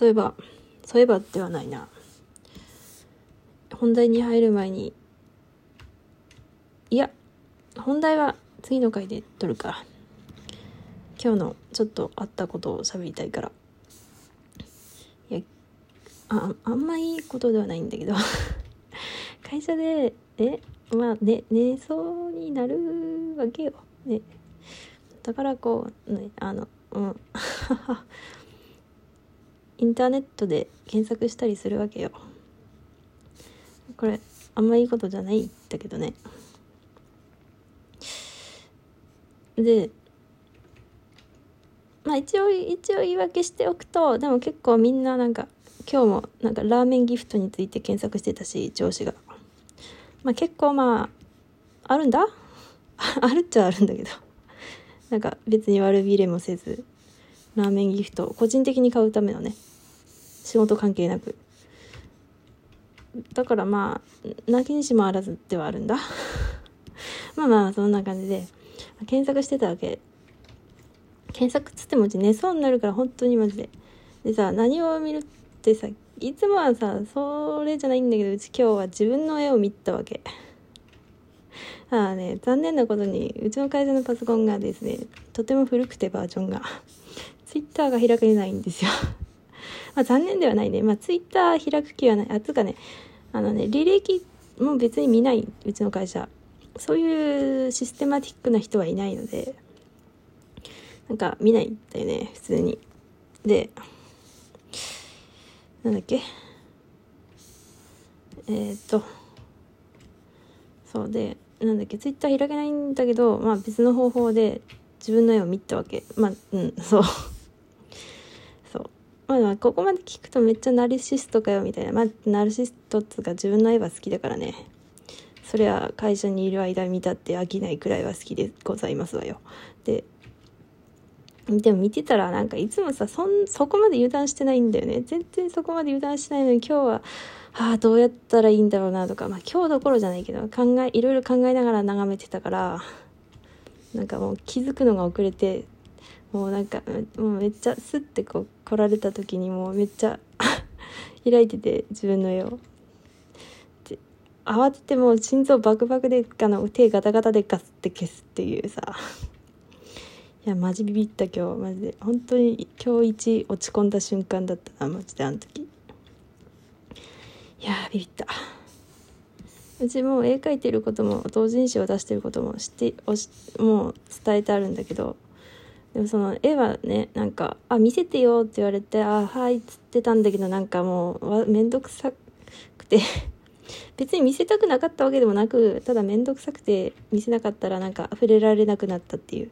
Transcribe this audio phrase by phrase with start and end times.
[0.00, 0.32] そういえば
[0.82, 1.86] そういえばではないな。
[3.74, 4.94] 本題に入る前に
[6.88, 7.10] いや
[7.76, 9.84] 本題は次の回で撮るか。
[11.22, 13.52] 今日のちょっとあったことを喋りたいから。
[15.28, 15.40] いや
[16.30, 18.14] ああんまいいことではないんだけど。
[19.44, 20.62] 会社でえ
[20.96, 23.74] まあね寝そうになるわけよ、
[24.06, 24.22] ね、
[25.22, 27.20] だからこうねあのうん。
[29.80, 32.10] インターネットで検索したりするわけよ。
[33.96, 34.20] これ
[34.54, 36.12] あんまいいことじゃないんだけどね。
[39.56, 39.88] で
[42.04, 45.48] まあ一応一応言い訳しておくとでも結構みんななんか
[45.90, 49.14] 今日もなんかラーメンギフトについて検索してたし上司が。
[50.22, 51.08] まあ結構ま
[51.84, 52.26] ああるんだ？
[53.22, 54.10] あるっちゃあるんだけど。
[55.08, 56.84] なんか別に悪びれもせず
[57.56, 59.54] ラーメンギフト個人的に買うためのね。
[60.44, 61.34] 仕事関係なく。
[63.32, 65.96] だからまあ泣きにしもあらずではあるんだ。
[67.36, 68.46] まあまあそんな感じで
[69.06, 69.98] 検索してたわけ。
[71.32, 73.68] 検索っつってもうち寝そうになるから本当にマジで。
[74.24, 75.22] でさ何を見るっ
[75.62, 75.88] てさ
[76.20, 80.20] いつもはさそれじゃないんだけどうち今日は自分の絵を見たわけ。
[81.90, 84.98] ああね残念なことにうちの会社のパソコンがですね
[85.32, 86.62] とても古くてバージョンが。
[87.46, 88.90] ツイッターが開けないんですよ。
[89.94, 90.82] まあ残念ではないね。
[90.82, 92.26] まあツイッター開く気はない。
[92.30, 92.74] あつうかね
[93.32, 94.24] あのね履歴
[94.58, 96.28] も別に見ないうちの会社。
[96.76, 99.54] そういうシステマティックな人はいないので
[101.08, 102.78] なんか見ないんだよね普通に。
[103.44, 103.70] で
[105.82, 106.20] なんだっけ？
[108.48, 109.02] えー、っと
[110.92, 111.98] そうでなんだっけ？
[111.98, 114.60] ツイッター開けないんだけどまあ別の方法で
[115.00, 116.04] 自分の絵を見たわけ。
[116.16, 117.02] まあうんそう。
[119.38, 121.92] まあここまで聞くとめっちゃナルシストかよみたいな。
[121.92, 124.54] まあナルシストっつうか自分の絵は好きだからね。
[125.44, 129.40] そりゃ会社にいる間見たって飽きないくらいは好きでございますわよ。
[129.84, 130.04] で
[131.48, 135.02] でも見てたらなんかいつもさそんそこまで油断してないんだよね。
[135.02, 137.02] 全然そこまで油断してないのに今日は
[137.52, 139.28] ああどうやったらいいんだろうなとか。
[139.28, 142.80] まあ今日どころじゃないけど考えいろいろ考えながら眺めてたから
[143.94, 145.64] なんかもう気づくのが遅れて
[146.32, 146.82] もうなんか
[147.16, 150.18] もうめっちゃスッてこう来られた時にもうめっちゃ
[151.28, 152.58] 開いてて自分の絵を。
[153.88, 153.98] で
[154.44, 158.80] 慌ててもう心臓バクバクであの手ガタガタでガスって消すっていうさ。
[160.46, 161.94] いやマジビビった今日マジで。
[162.00, 165.62] 本当に今日一落ち込んだ瞬間だったなマジであの時。
[165.62, 168.26] いやビビった。
[169.80, 173.94] うちも絵描いてることも同人誌を出してることも知っておしもう
[174.24, 175.16] 伝えてあるんだけど
[175.94, 182.12] でもその絵はねなんか「あ見せてよ」って言われて「あはい」っつってたんだけどなんかもう面倒くさ
[182.76, 183.00] くて。
[183.96, 189.50] 別に見せたくなかったわけでもなくただ面倒くさくて見せなかったらなんか触れられなくなったっていう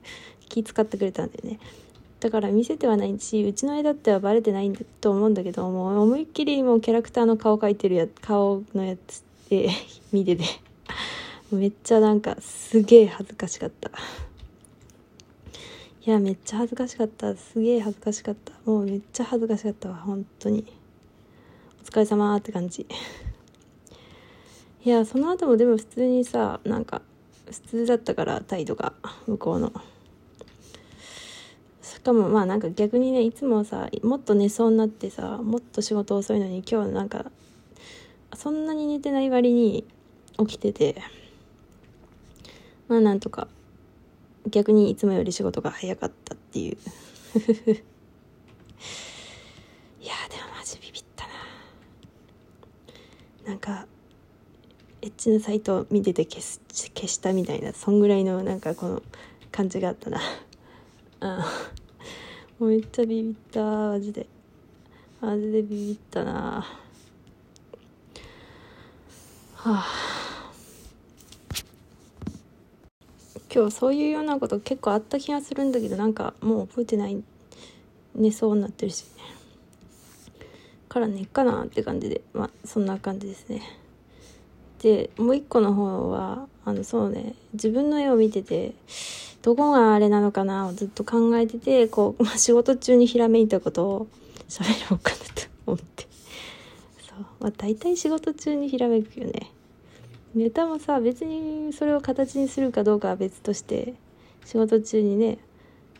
[0.48, 1.60] 気使ってくれたんだよね。
[2.18, 9.68] だから見せてはないしうちの絵だってはバレてないんだと思うんだけどもう思いっきりもうキャラクターの顔描いてるや顔のやつで
[10.12, 10.44] 見てて。
[11.52, 13.90] めっちゃなんかすげえ恥ずかしかった。
[16.08, 17.36] いやめっちゃ恥ずかしかった。
[17.36, 18.54] すげえ恥ずかしかった。
[18.64, 19.96] もうめっちゃ恥ずかしかったわ。
[19.96, 20.64] 本当に。
[21.82, 22.86] お疲れ様って感じ。
[24.86, 27.02] いやその後もでも普通にさなんか
[27.44, 28.94] 普通だったから態度が
[29.26, 29.70] 向こうの。
[31.82, 37.30] しかもまあなんか逆にねいつもさもっと寝そうになってさもっと仕事遅いのに今日なんか
[38.34, 39.84] そんなに寝てない割に
[40.38, 41.02] 起きてて。
[42.88, 43.46] まあなんとか
[44.46, 46.76] 逆にいつもより仕事が早かったっていう。
[50.00, 51.32] いやでもマジビビったな。
[53.46, 53.86] なんか
[55.02, 56.60] エッチなサイト見てて消す
[56.94, 59.02] 消したみたいなそんぐらいのなんかこの
[59.52, 60.20] 感じがあったな。
[61.20, 61.38] うん
[62.58, 64.26] もうめっちゃビビったマジで。
[65.20, 66.66] マジでビビったな。
[69.54, 70.17] はあ。
[73.52, 77.22] 今日そういうようなこと結構あった気がするんだけどなんかもう覚えてない
[78.14, 79.04] 寝そうになってるし
[80.88, 82.22] から寝っかなって感じで。
[82.32, 83.62] まあそんな感じですね。
[84.82, 88.74] でもう一個の方はあのそうね自分の絵を見てて
[89.42, 94.06] どこがあれなのかなをずっと考えててこう、まあ、仕事中にひらめいたことを
[94.48, 95.24] 喋ろうかなと
[95.66, 96.06] 思って。
[97.08, 97.26] そう。
[97.40, 99.50] まあ大体仕事中にひらめくよね。
[100.34, 103.94] ネタもさ別にそれを形にするかどうかは別として
[104.44, 105.38] 仕事中にね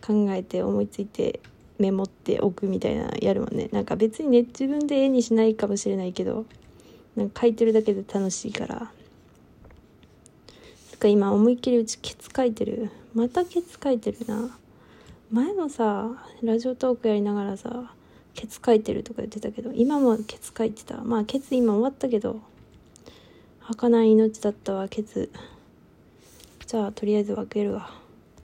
[0.07, 1.41] 考えて思いついて
[1.79, 3.69] メモっておくみたいなやるもんね。
[3.73, 6.45] なんか別にね自分で絵にしないかもしれないけど
[7.17, 8.91] なんか書いてるだけで楽しいから。
[10.99, 12.91] か今思いっきりうちケツ書いてる。
[13.15, 14.59] またケツ書いてるな。
[15.31, 16.11] 前もさ
[16.43, 17.93] ラジオトークやりながらさ
[18.35, 20.99] ケツ書いてるとか言ってたけど今もケツ書いてた。
[21.05, 22.41] まあケツ今終わったけど
[23.71, 25.31] 儚い命だったわけず
[26.67, 28.08] じゃあとりあえず分けるわ。